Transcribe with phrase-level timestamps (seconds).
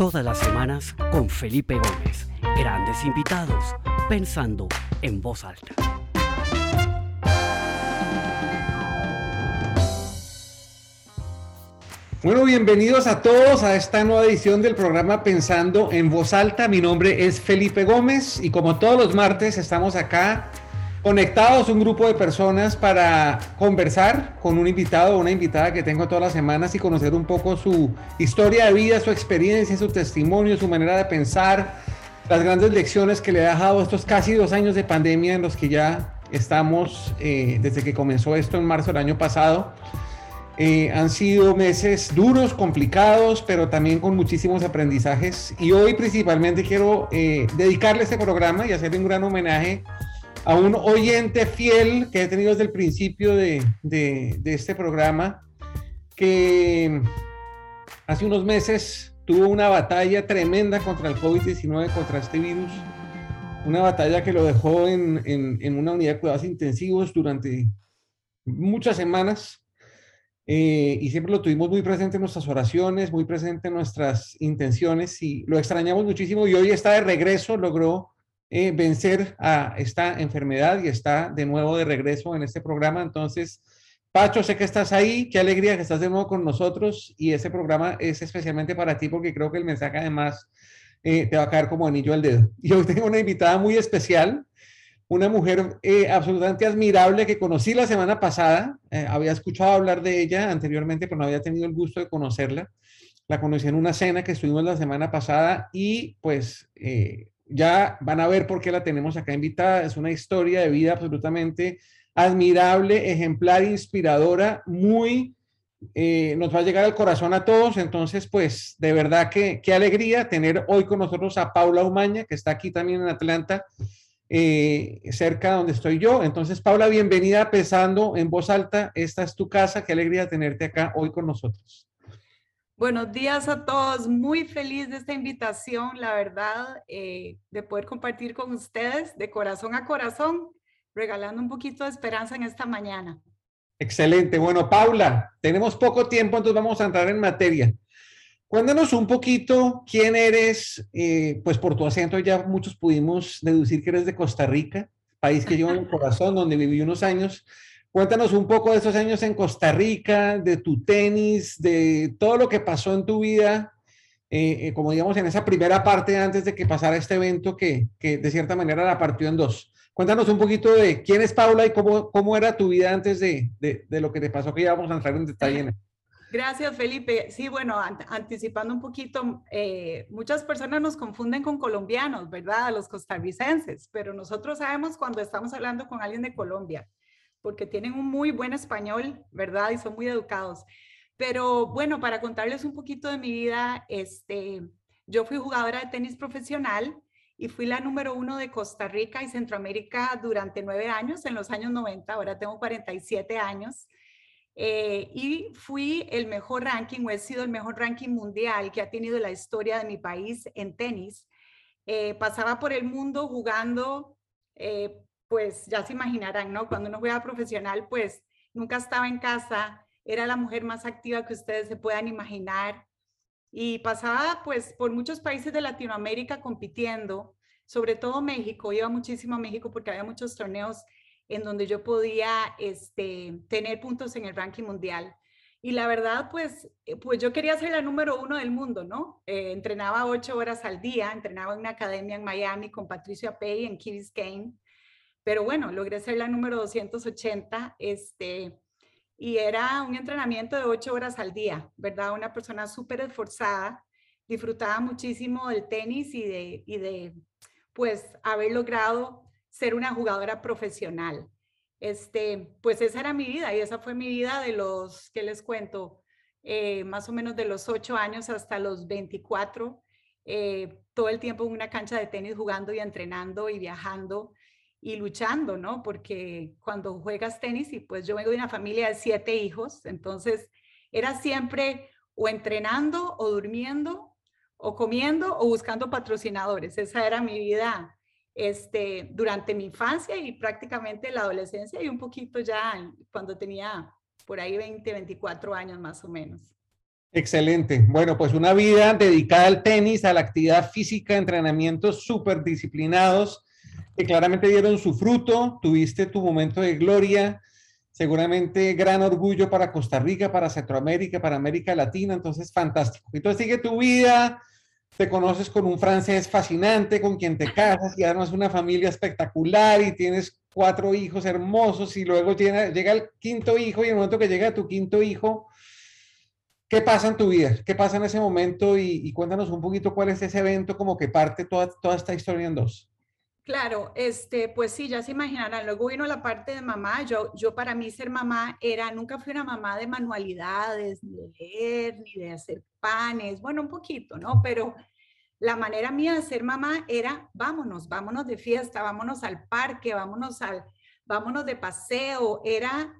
[0.00, 2.26] Todas las semanas con Felipe Gómez.
[2.58, 3.76] Grandes invitados,
[4.08, 4.66] pensando
[5.02, 5.74] en voz alta.
[12.22, 16.66] Bueno, bienvenidos a todos a esta nueva edición del programa Pensando en Voz Alta.
[16.66, 20.48] Mi nombre es Felipe Gómez y como todos los martes estamos acá
[21.02, 26.06] conectados un grupo de personas para conversar con un invitado o una invitada que tengo
[26.06, 30.56] todas las semanas y conocer un poco su historia de vida, su experiencia, su testimonio,
[30.58, 31.80] su manera de pensar,
[32.28, 35.56] las grandes lecciones que le ha dejado estos casi dos años de pandemia en los
[35.56, 39.72] que ya estamos eh, desde que comenzó esto en marzo del año pasado.
[40.58, 45.54] Eh, han sido meses duros, complicados, pero también con muchísimos aprendizajes.
[45.58, 49.82] Y hoy principalmente quiero eh, dedicarle este programa y hacerle un gran homenaje
[50.44, 53.62] a un oyente fiel que he tenido desde el principio de,
[54.44, 55.46] este programa,
[56.16, 57.02] que
[58.06, 62.72] hace unos meses tuvo una batalla tremenda contra el COVID-19, contra este virus,
[63.66, 67.66] una batalla que lo dejó en, una unidad de cuidados intensivos durante
[68.44, 69.62] muchas semanas.
[70.52, 75.22] Eh, y siempre lo tuvimos muy presente en nuestras oraciones, muy presente en nuestras intenciones
[75.22, 78.10] y lo extrañamos muchísimo y hoy está de regreso, logró
[78.52, 83.00] eh, vencer a esta enfermedad y está de nuevo de regreso en este programa.
[83.00, 83.62] Entonces,
[84.10, 87.48] Pacho, sé que estás ahí, qué alegría que estás de nuevo con nosotros y este
[87.48, 90.48] programa es especialmente para ti porque creo que el mensaje además
[91.04, 92.50] eh, te va a caer como anillo al dedo.
[92.60, 94.44] Y hoy tengo una invitada muy especial,
[95.06, 100.50] una mujer eh, absolutamente admirable que conocí la semana pasada, había escuchado hablar de ella
[100.50, 102.68] anteriormente, pero no había tenido el gusto de conocerla.
[103.28, 106.68] La conocí en una cena que estuvimos la semana pasada y pues
[107.50, 109.82] ya van a ver por qué la tenemos acá invitada.
[109.82, 111.78] Es una historia de vida absolutamente
[112.14, 115.34] admirable, ejemplar, inspiradora, muy,
[115.94, 117.76] eh, nos va a llegar al corazón a todos.
[117.76, 122.34] Entonces, pues, de verdad que qué alegría tener hoy con nosotros a Paula Umaña, que
[122.34, 123.64] está aquí también en Atlanta,
[124.28, 126.22] eh, cerca donde estoy yo.
[126.22, 128.92] Entonces, Paula, bienvenida pensando en voz alta.
[128.94, 129.84] Esta es tu casa.
[129.84, 131.89] Qué alegría tenerte acá hoy con nosotros.
[132.80, 138.32] Buenos días a todos, muy feliz de esta invitación, la verdad, eh, de poder compartir
[138.32, 140.48] con ustedes de corazón a corazón,
[140.94, 143.20] regalando un poquito de esperanza en esta mañana.
[143.78, 144.38] Excelente.
[144.38, 147.70] Bueno, Paula, tenemos poco tiempo, entonces vamos a entrar en materia.
[148.48, 153.90] Cuéntanos un poquito quién eres, eh, pues por tu acento ya muchos pudimos deducir que
[153.90, 154.88] eres de Costa Rica,
[155.20, 157.44] país que llevo en el corazón, donde viví unos años.
[157.92, 162.48] Cuéntanos un poco de esos años en Costa Rica, de tu tenis, de todo lo
[162.48, 163.74] que pasó en tu vida,
[164.30, 167.88] eh, eh, como digamos en esa primera parte antes de que pasara este evento que,
[167.98, 169.72] que, de cierta manera la partió en dos.
[169.92, 173.50] Cuéntanos un poquito de quién es Paula y cómo, cómo era tu vida antes de,
[173.58, 175.74] de, lo que te pasó, que ya a entrar en detalle
[176.30, 177.32] Gracias, Felipe.
[177.32, 177.74] Sí, bueno,
[178.08, 182.72] anticipando un poquito, eh, muchas personas nos confunden con colombianos, ¿verdad?
[182.72, 186.86] Los costarricenses, pero nosotros sabemos cuando estamos hablando con alguien de Colombia
[187.42, 189.70] porque tienen un muy buen español, ¿verdad?
[189.70, 190.64] Y son muy educados.
[191.16, 194.62] Pero bueno, para contarles un poquito de mi vida, este,
[195.06, 196.96] yo fui jugadora de tenis profesional
[197.36, 201.50] y fui la número uno de Costa Rica y Centroamérica durante nueve años, en los
[201.50, 203.88] años 90, ahora tengo 47 años.
[204.56, 208.90] Eh, y fui el mejor ranking, o he sido el mejor ranking mundial que ha
[208.90, 211.26] tenido la historia de mi país en tenis.
[211.86, 214.18] Eh, pasaba por el mundo jugando
[214.56, 214.94] eh,
[215.30, 216.66] pues ya se imaginarán, ¿no?
[216.66, 218.20] Cuando uno juega profesional, pues
[218.52, 222.88] nunca estaba en casa, era la mujer más activa que ustedes se puedan imaginar
[223.52, 229.38] y pasaba pues por muchos países de Latinoamérica compitiendo, sobre todo México, iba muchísimo a
[229.38, 230.82] México porque había muchos torneos
[231.28, 235.14] en donde yo podía este, tener puntos en el ranking mundial.
[235.62, 239.22] Y la verdad, pues, eh, pues yo quería ser la número uno del mundo, ¿no?
[239.26, 243.66] Eh, entrenaba ocho horas al día, entrenaba en una academia en Miami con Patricia Pay
[243.66, 244.54] en Key Biscayne.
[245.22, 248.58] Pero bueno, logré ser la número 280, este,
[249.16, 252.12] y era un entrenamiento de ocho horas al día, ¿verdad?
[252.12, 253.84] Una persona súper esforzada,
[254.26, 257.14] disfrutaba muchísimo del tenis y de, y de,
[257.72, 261.28] pues, haber logrado ser una jugadora profesional.
[261.80, 265.42] Este, pues esa era mi vida y esa fue mi vida de los, ¿qué les
[265.42, 266.02] cuento?
[266.42, 269.82] Eh, más o menos de los ocho años hasta los 24,
[270.24, 274.32] eh, todo el tiempo en una cancha de tenis jugando y entrenando y viajando
[274.80, 275.82] y luchando, ¿no?
[275.82, 280.50] Porque cuando juegas tenis, y pues yo vengo de una familia de siete hijos, entonces
[280.90, 284.14] era siempre o entrenando o durmiendo
[284.56, 286.76] o comiendo o buscando patrocinadores.
[286.78, 287.96] Esa era mi vida
[288.34, 293.90] este, durante mi infancia y prácticamente la adolescencia y un poquito ya cuando tenía
[294.26, 296.54] por ahí 20, 24 años más o menos.
[297.12, 297.84] Excelente.
[297.88, 303.44] Bueno, pues una vida dedicada al tenis, a la actividad física, entrenamientos súper disciplinados
[304.00, 305.58] que claramente dieron su fruto.
[305.60, 307.42] Tuviste tu momento de gloria,
[307.90, 312.14] seguramente gran orgullo para Costa Rica, para Centroamérica, para América Latina.
[312.14, 313.10] Entonces, fantástico.
[313.12, 314.42] Entonces, sigue tu vida,
[314.96, 319.82] te conoces con un francés fascinante, con quien te casas y además una familia espectacular
[319.82, 324.18] y tienes cuatro hijos hermosos y luego llega, el quinto hijo y en el momento
[324.18, 325.46] que llega tu quinto hijo,
[326.70, 327.54] ¿qué pasa en tu vida?
[327.66, 328.78] ¿Qué pasa en ese momento?
[328.78, 332.54] Y, cuéntanos un poquito cuál es ese evento como que parte toda esta historia en
[332.54, 332.89] dos.
[333.44, 335.64] Claro, este, pues sí, ya se imaginarán.
[335.66, 337.02] Luego vino la parte de mamá.
[337.04, 341.28] Yo, yo para mí ser mamá era, nunca fui una mamá de manualidades, ni de
[341.38, 344.40] leer, ni de hacer panes, bueno, un poquito, ¿no?
[344.42, 344.74] Pero
[345.38, 350.42] la manera mía de ser mamá era, vámonos, vámonos de fiesta, vámonos al parque, vámonos
[350.42, 350.64] al,
[351.04, 352.42] vámonos de paseo.
[352.44, 352.94] Era,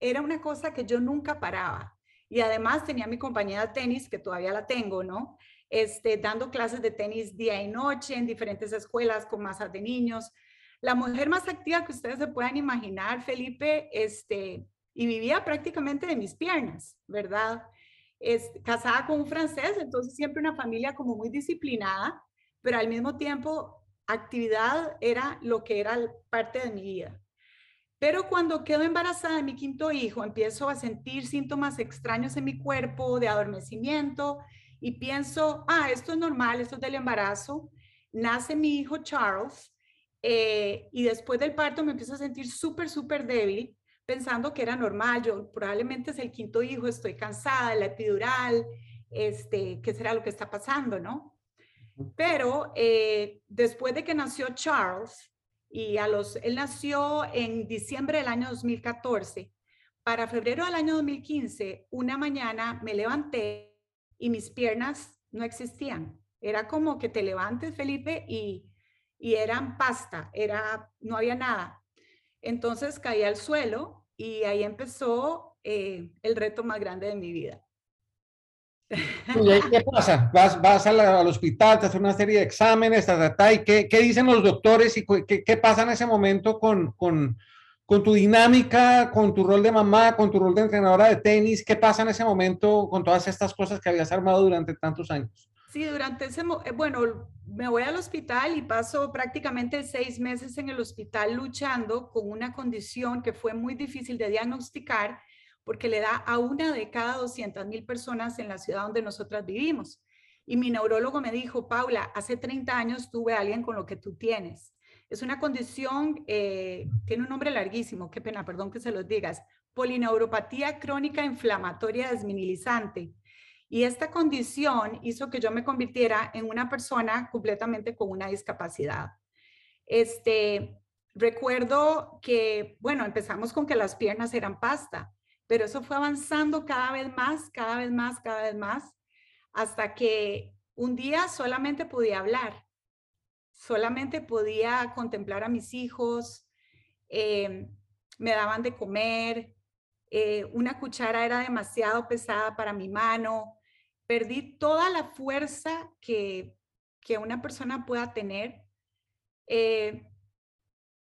[0.00, 1.96] era una cosa que yo nunca paraba.
[2.28, 5.38] Y además tenía mi compañía de tenis, que todavía la tengo, ¿no?
[5.70, 10.30] Este, dando clases de tenis día y noche en diferentes escuelas con masas de niños.
[10.80, 16.16] La mujer más activa que ustedes se puedan imaginar, Felipe, este, y vivía prácticamente de
[16.16, 17.62] mis piernas, ¿verdad?
[18.24, 22.22] es casada con un francés, entonces siempre una familia como muy disciplinada,
[22.62, 25.98] pero al mismo tiempo actividad era lo que era
[26.30, 27.20] parte de mi vida.
[27.98, 32.58] Pero cuando quedo embarazada de mi quinto hijo, empiezo a sentir síntomas extraños en mi
[32.58, 34.38] cuerpo de adormecimiento
[34.84, 37.70] y pienso, ah, esto es normal, esto es del embarazo.
[38.12, 39.74] Nace mi hijo Charles
[40.20, 44.76] eh, y después del parto me empiezo a sentir súper, súper débil pensando que era
[44.76, 48.66] normal, yo probablemente es el quinto hijo, estoy cansada, la epidural,
[49.10, 51.34] este, ¿qué será lo que está pasando, no?
[52.14, 55.32] Pero eh, después de que nació Charles,
[55.70, 59.50] y a los, él nació en diciembre del año 2014,
[60.02, 63.73] para febrero del año 2015, una mañana me levanté
[64.18, 66.20] y mis piernas no existían.
[66.40, 68.66] Era como que te levantes, Felipe, y,
[69.18, 71.82] y eran pasta, era, no había nada.
[72.42, 77.64] Entonces caí al suelo y ahí empezó eh, el reto más grande de mi vida.
[78.88, 80.30] ¿Qué pasa?
[80.32, 83.08] Vas, vas al hospital, te hacen una serie de exámenes,
[83.52, 87.38] y qué, qué, dicen los doctores y qué, qué, pasa en ese momento con, con,
[87.86, 91.64] con, tu dinámica, con tu rol de mamá, con tu rol de entrenadora de tenis?
[91.64, 95.50] ¿Qué pasa en ese momento con todas estas cosas que habías armado durante tantos años?
[95.72, 100.68] Sí, durante ese, eh, bueno, me voy al hospital y paso prácticamente seis meses en
[100.68, 105.18] el hospital luchando con una condición que fue muy difícil de diagnosticar
[105.64, 109.44] porque le da a una de cada 200 mil personas en la ciudad donde nosotras
[109.44, 110.00] vivimos.
[110.46, 113.96] Y mi neurólogo me dijo, Paula, hace 30 años tuve a alguien con lo que
[113.96, 114.73] tú tienes.
[115.10, 119.42] Es una condición, eh, tiene un nombre larguísimo, qué pena, perdón que se los digas,
[119.74, 123.14] polineuropatía crónica inflamatoria desminilizante
[123.68, 129.12] y esta condición hizo que yo me convirtiera en una persona completamente con una discapacidad.
[129.86, 130.78] Este,
[131.14, 135.12] recuerdo que, bueno, empezamos con que las piernas eran pasta,
[135.46, 138.94] pero eso fue avanzando cada vez más, cada vez más, cada vez más,
[139.52, 142.63] hasta que un día solamente podía hablar,
[143.54, 146.46] solamente podía contemplar a mis hijos,
[147.08, 147.68] eh,
[148.18, 149.54] me daban de comer,
[150.10, 153.58] eh, una cuchara era demasiado pesada para mi mano,
[154.06, 156.56] perdí toda la fuerza que,
[157.00, 158.62] que una persona pueda tener.
[159.46, 160.06] Eh,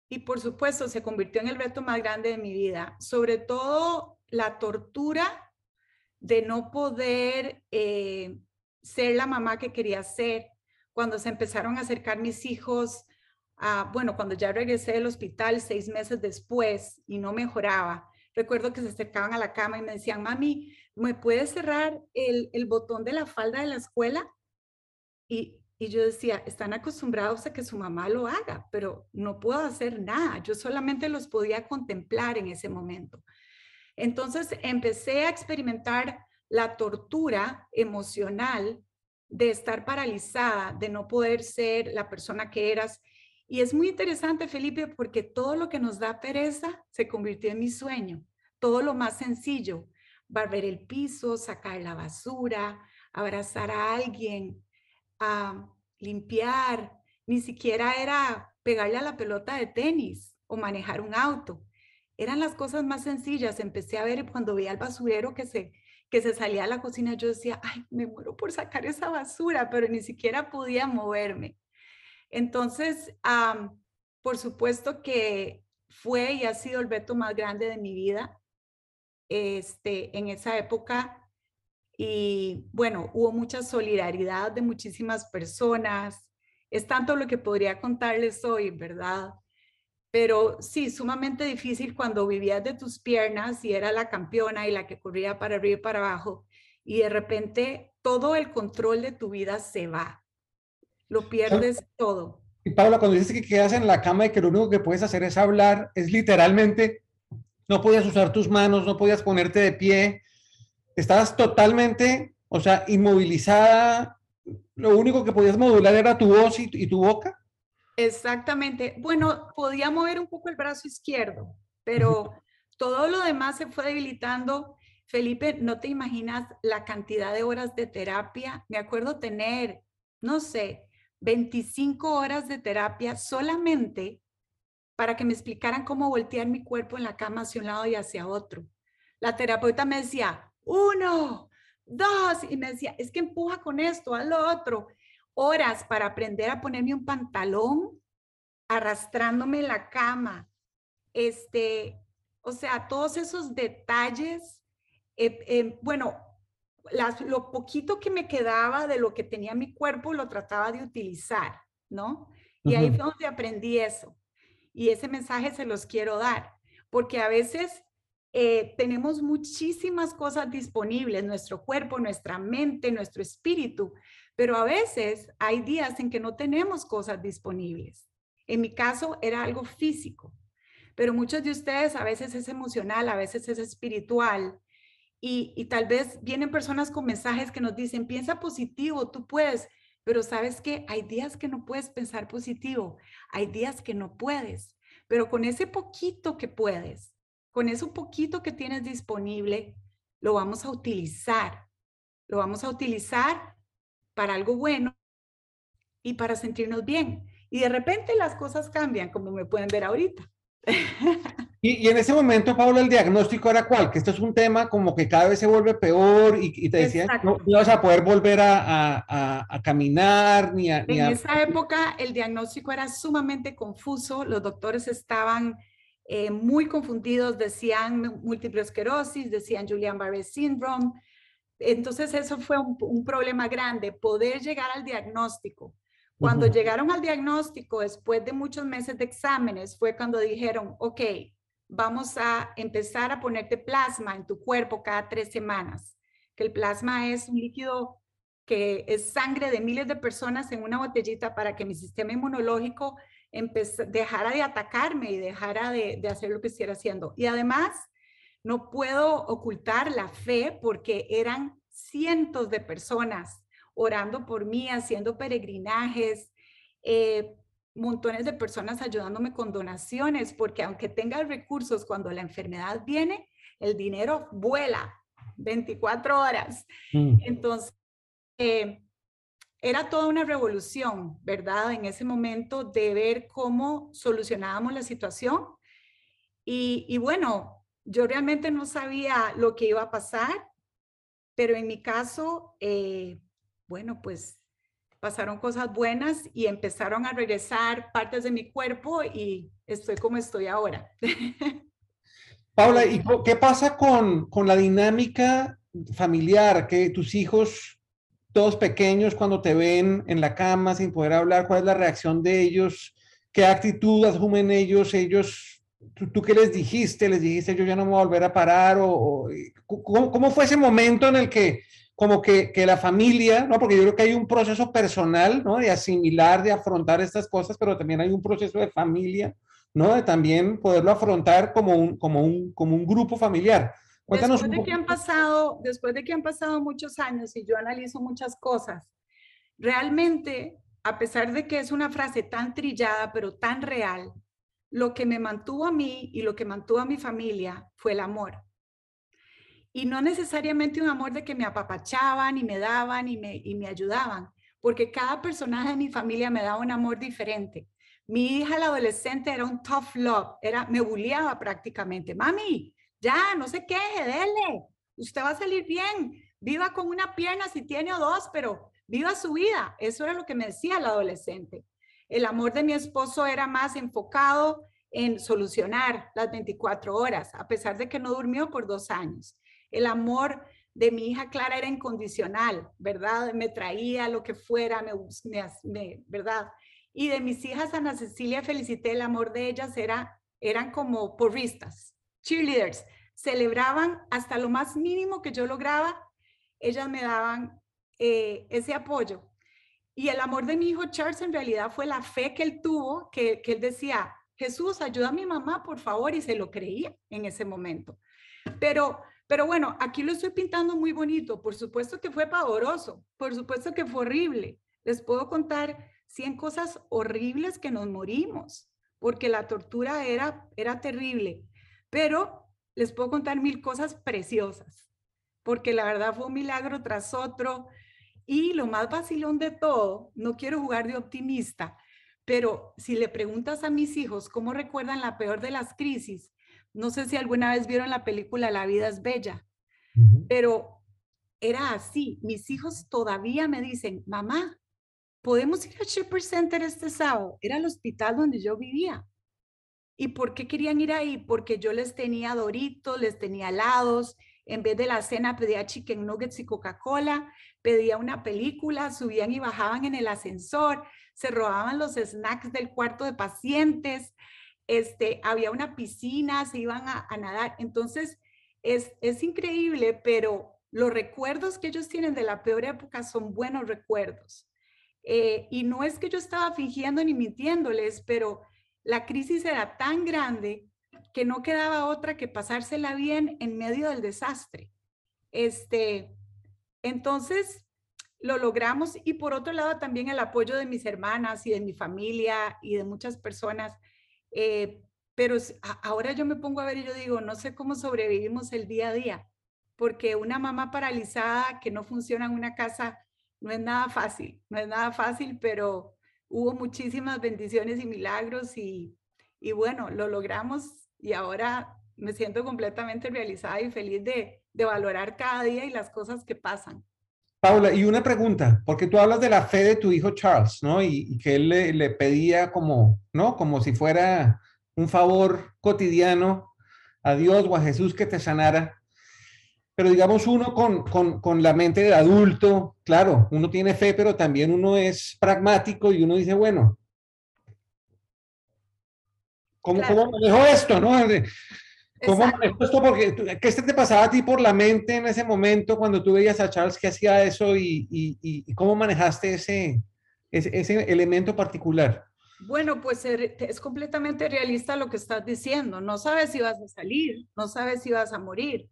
[0.09, 4.19] y por supuesto, se convirtió en el reto más grande de mi vida, sobre todo
[4.29, 5.51] la tortura
[6.19, 7.63] de no poder
[8.81, 10.56] ser la mamá que quería ser.
[10.97, 13.05] Cuando se empezaron a acercar mis hijos,
[13.93, 18.89] bueno, cuando ya regresé del hospital seis meses después y no mejoraba, recuerdo que se
[18.89, 23.27] acercaban a la cama y me decían, mami, ¿me puedes cerrar el, botón de la
[23.27, 24.27] falda de la escuela?
[25.27, 30.01] Y yo decía, están acostumbrados a que su mamá lo haga, pero no puedo hacer
[30.01, 30.41] nada.
[30.41, 33.23] Yo solamente los podía contemplar en ese momento.
[33.95, 38.83] Entonces empecé a experimentar la tortura emocional
[39.29, 43.01] de estar paralizada, de no poder ser la persona que eras.
[43.47, 47.59] Y es muy interesante, Felipe, porque todo lo que nos da pereza se convirtió en
[47.59, 48.23] mi sueño.
[48.59, 49.87] Todo lo más sencillo,
[50.27, 52.79] barrer el piso, sacar la basura,
[53.13, 54.63] abrazar a alguien,
[55.19, 55.69] a
[55.99, 56.93] limpiar,
[57.25, 61.63] ni siquiera era pegarle a la pelota de tenis o manejar un auto.
[62.17, 63.59] Eran las cosas más sencillas.
[63.59, 65.71] Empecé a ver cuando veía al basurero que se,
[66.09, 69.69] que se salía a la cocina, yo decía, ay, me muero por sacar esa basura,
[69.69, 71.57] pero ni siquiera podía moverme.
[72.29, 73.13] Entonces,
[74.21, 78.39] por supuesto que fue y ha sido el reto más grande de mi vida
[79.29, 81.21] este, en esa época
[81.97, 86.29] Y bueno, hubo mucha solidaridad de muchísimas personas.
[86.71, 89.33] Es tanto lo que podría contarles hoy, ¿verdad?
[90.11, 94.87] Pero sí, sumamente difícil cuando vivías de tus piernas y era la campeona y la
[94.87, 96.45] que corría para arriba y para abajo.
[96.83, 100.23] Y de repente todo el control de tu vida se va.
[101.09, 102.41] Lo pierdes todo.
[102.63, 105.03] Y Paula, cuando dices que quedas en la cama y que lo único que puedes
[105.03, 107.03] hacer es hablar, es literalmente,
[107.67, 110.21] no podías usar tus manos, no podías ponerte de pie,
[110.95, 114.17] estabas totalmente, o sea, inmovilizada,
[114.75, 117.39] lo único que podías modular era tu voz y, tu boca.
[117.97, 118.95] Exactamente.
[118.99, 122.31] Bueno, podía mover un poco el brazo izquierdo, pero
[122.77, 124.77] todo lo demás se fue debilitando.
[125.07, 128.65] Felipe, no te imaginas la cantidad de horas de terapia.
[128.69, 129.81] Me acuerdo tener,
[130.21, 130.83] no sé,
[131.21, 134.21] 25 horas de terapia solamente
[134.95, 137.95] para que me explicaran cómo voltear mi cuerpo en la cama hacia un lado y
[137.95, 138.67] hacia otro.
[139.19, 141.49] La terapeuta me decía, uno,
[141.85, 144.87] dos, y me decía, es que empuja con esto, al otro.
[145.39, 148.01] Horas para aprender a ponerme un pantalón
[148.67, 150.49] arrastrándome en la cama.
[151.13, 152.01] Este,
[152.41, 154.59] o sea, todos esos detalles,
[155.15, 156.17] eh, eh, bueno,
[157.27, 161.61] lo poquito que me quedaba de lo que tenía mi cuerpo lo trataba de utilizar,
[161.87, 162.31] ¿no?
[162.63, 164.17] Y ahí fue donde aprendí eso.
[164.73, 166.55] Y ese mensaje se los quiero dar,
[166.89, 167.83] porque a veces
[168.33, 173.93] eh, tenemos muchísimas cosas disponibles, nuestro cuerpo, nuestra mente, nuestro espíritu,
[174.35, 178.07] pero a veces hay días en que no tenemos cosas disponibles.
[178.45, 180.33] En mi caso era algo físico,
[180.95, 184.59] pero muchos de ustedes a veces es emocional, a veces es espiritual,
[185.19, 189.67] y, tal vez vienen personas con mensajes que nos dicen, piensa positivo, tú puedes,
[190.03, 192.97] pero sabes que hay días que no puedes pensar positivo,
[193.31, 194.75] hay días que no puedes,
[195.07, 197.13] pero con ese poquito que puedes,
[197.57, 199.73] con ese poquito que tienes disponible,
[200.21, 201.65] lo vamos a utilizar,
[202.27, 203.55] lo vamos a utilizar
[204.13, 204.95] para algo bueno
[206.03, 207.25] y para sentirnos bien.
[207.49, 210.29] Y de repente las cosas cambian, como me pueden ver ahorita.
[211.59, 213.89] Y, en ese momento, Paula, el diagnóstico era cuál?
[213.89, 217.07] Que esto es un tema como que cada vez se vuelve peor y, te decían
[217.23, 220.85] no, no, vas a poder volver a, a, caminar ni a...
[220.87, 225.57] en esa época el diagnóstico era sumamente confuso, los doctores estaban
[226.09, 230.93] eh, muy confundidos, decían múltiple esclerosis, decían Julian-Barré syndrome.
[231.59, 235.75] Entonces eso fue un, problema grande, poder llegar al diagnóstico.
[236.17, 241.01] Cuando llegaron al diagnóstico, después de muchos meses de exámenes, fue cuando dijeron, ok,
[241.67, 245.97] vamos a empezar a ponerte plasma en tu cuerpo cada tres semanas,
[246.35, 248.01] que el plasma es un líquido
[248.45, 252.95] que es sangre de miles de personas en una botellita para que mi sistema inmunológico
[253.31, 257.13] dejara de atacarme y dejara de, de hacer lo que estuviera haciendo.
[257.17, 257.71] Y además,
[258.43, 263.43] no puedo ocultar la fe porque eran cientos de personas
[263.73, 266.31] orando por mí, haciendo peregrinajes,
[266.81, 267.35] eh,
[267.75, 273.29] montones de personas ayudándome con donaciones, porque aunque tenga recursos, cuando la enfermedad viene,
[273.59, 274.93] el dinero vuela
[275.37, 276.65] 24 horas.
[276.91, 277.17] Mm.
[277.21, 277.73] Entonces,
[278.39, 278.83] eh,
[279.61, 281.71] era toda una revolución, ¿verdad?
[281.71, 285.45] En ese momento de ver cómo solucionábamos la situación.
[286.45, 290.49] Y, bueno, yo realmente no sabía lo que iba a pasar,
[291.35, 293.19] pero en mi caso, eh,
[293.67, 294.39] bueno, pues
[294.99, 300.47] pasaron cosas buenas y empezaron a regresar partes de mi cuerpo y estoy como estoy
[300.47, 300.89] ahora.
[302.55, 305.59] Paula, ¿y qué pasa con, con la dinámica
[305.93, 306.65] familiar?
[306.65, 307.76] Que tus hijos,
[308.33, 312.21] todos pequeños, cuando te ven en la cama sin poder hablar, ¿cuál es la reacción
[312.21, 312.93] de ellos?
[313.31, 314.93] ¿Qué actitud asumen ellos?
[314.93, 315.63] Ellos,
[316.13, 317.09] ¿tú, qué les dijiste?
[317.09, 318.77] ¿Les dijiste yo ya no me voy a volver a parar?
[318.79, 319.27] ¿O,
[319.65, 321.61] ¿cómo, ¿Cómo fue ese momento en el que
[321.95, 323.57] como que, que, la familia, ¿no?
[323.57, 325.57] Porque yo creo que hay un proceso personal, ¿no?
[325.57, 329.35] De asimilar, de afrontar estas cosas, pero también hay un proceso de familia,
[329.73, 329.95] ¿no?
[329.95, 333.73] De también poderlo afrontar como un, como un, como un grupo familiar.
[334.07, 337.57] Cuéntanos después de que han pasado, después de que han pasado muchos años y yo
[337.57, 338.89] analizo muchas cosas,
[339.57, 344.13] realmente, a pesar de que es una frase tan trillada, pero tan real,
[344.71, 347.99] lo que me mantuvo a mí y lo que mantuvo a mi familia fue el
[347.99, 348.47] amor
[349.77, 353.53] y no necesariamente un amor de que me apapachaban y me daban y me, y
[353.53, 354.27] me ayudaban,
[354.59, 357.67] porque cada personaje de mi familia me daba un amor diferente.
[358.07, 362.15] Mi hija, la adolescente, era un tough love, era, me bulliaba prácticamente.
[362.15, 367.47] Mami, ya, no se queje, dele, usted va a salir bien, viva con una pierna
[367.47, 369.75] si tiene o dos, pero viva su vida.
[369.79, 371.65] Eso era lo que me decía la adolescente.
[372.09, 377.77] El amor de mi esposo era más enfocado en solucionar las 24 horas, a pesar
[377.77, 379.37] de que no durmió por dos años
[379.71, 383.33] el amor de mi hija Clara era incondicional, ¿verdad?
[383.33, 384.91] Me traía lo que fuera, me,
[385.63, 386.49] me, ¿verdad?
[386.93, 391.95] Y de mis hijas Ana Cecilia felicité el amor de ellas, era, eran como porristas,
[392.27, 395.97] cheerleaders, celebraban hasta lo más mínimo que yo lograba,
[396.59, 397.61] ellas me daban
[397.99, 399.23] eh, ese apoyo.
[399.95, 403.09] Y el amor de mi hijo Charles en realidad fue la fe que él tuvo,
[403.09, 407.25] que, él decía, Jesús, ayuda a mi mamá, por favor, y se lo creía en
[407.25, 407.97] ese momento.
[408.59, 411.41] Pero pero bueno, aquí lo estoy pintando muy bonito.
[411.41, 414.57] Por supuesto que fue pavoroso, por supuesto que fue horrible.
[414.85, 421.43] Les puedo contar 100 cosas horribles que nos morimos, porque la tortura era, era terrible.
[421.89, 424.91] Pero les puedo contar mil cosas preciosas,
[425.43, 427.67] porque la verdad fue un milagro tras otro.
[428.25, 431.77] Y lo más vacilón de todo, no quiero jugar de optimista,
[432.25, 436.33] pero si le preguntas a mis hijos cómo recuerdan la peor de las crisis,
[436.73, 439.47] no sé si alguna vez vieron la película La vida es bella,
[440.27, 440.83] pero
[441.39, 442.19] era así.
[442.21, 444.59] Mis hijos todavía me dicen, mamá,
[445.21, 447.37] ¿podemos ir al Shepherd Center este sábado?
[447.41, 449.07] Era el hospital donde yo vivía.
[449.97, 451.17] ¿Y por qué querían ir ahí?
[451.17, 454.15] Porque yo les tenía doritos, les tenía helados.
[454.45, 459.39] En vez de la cena pedía chicken nuggets y Coca-Cola, pedía una película, subían y
[459.39, 464.13] bajaban en el ascensor, se robaban los snacks del cuarto de pacientes,
[464.67, 467.55] este, había una piscina, se iban a, nadar.
[467.57, 468.19] Entonces,
[468.61, 473.67] es, es increíble, pero los recuerdos que ellos tienen de la peor época son buenos
[473.67, 474.47] recuerdos.
[475.03, 478.41] Eh, y no es que yo estaba fingiendo ni mintiéndoles, pero
[478.87, 480.67] la crisis era tan grande
[481.13, 484.71] que no quedaba otra que pasársela bien en medio del desastre.
[485.31, 486.15] Este,
[486.81, 487.65] entonces,
[488.19, 491.73] lo logramos y por otro lado también el apoyo de mis hermanas y de mi
[491.73, 493.73] familia y de muchas personas
[494.31, 494.83] eh,
[495.15, 495.35] pero
[495.81, 498.89] ahora yo me pongo a ver y yo digo, no sé cómo sobrevivimos el día
[498.89, 499.27] a día,
[499.75, 502.99] porque una mamá paralizada que no funciona en una casa
[503.39, 505.96] no es nada fácil, no es nada fácil, pero
[506.29, 508.97] hubo muchísimas bendiciones y milagros y,
[509.39, 510.63] y bueno, lo logramos
[510.99, 515.89] y ahora me siento completamente realizada y feliz de, de valorar cada día y las
[515.89, 516.83] cosas que pasan.
[517.39, 520.81] Paula, y una pregunta, porque tú hablas de la fe de tu hijo Charles, ¿no?
[520.81, 523.35] Y, que él le, pedía como, ¿no?
[523.35, 524.41] Como si fuera
[524.75, 526.51] un favor cotidiano
[527.03, 528.81] a Dios o a Jesús que te sanara.
[529.77, 534.51] Pero digamos uno con, con, la mente de adulto, claro, uno tiene fe, pero también
[534.51, 536.79] uno es pragmático y uno dice, bueno,
[539.61, 540.97] ¿cómo, ¿cómo manejo esto, no?
[542.03, 542.81] ¿Cómo esto?
[542.81, 546.39] Porque, ¿Qué te pasaba a ti por la mente en ese momento cuando tú veías
[546.39, 549.83] a Charles que hacía eso y, y, cómo manejaste ese,
[550.31, 552.03] ese, elemento particular?
[552.47, 555.81] Bueno, pues es completamente realista lo que estás diciendo.
[555.81, 558.71] No sabes si vas a salir, no sabes si vas a morir.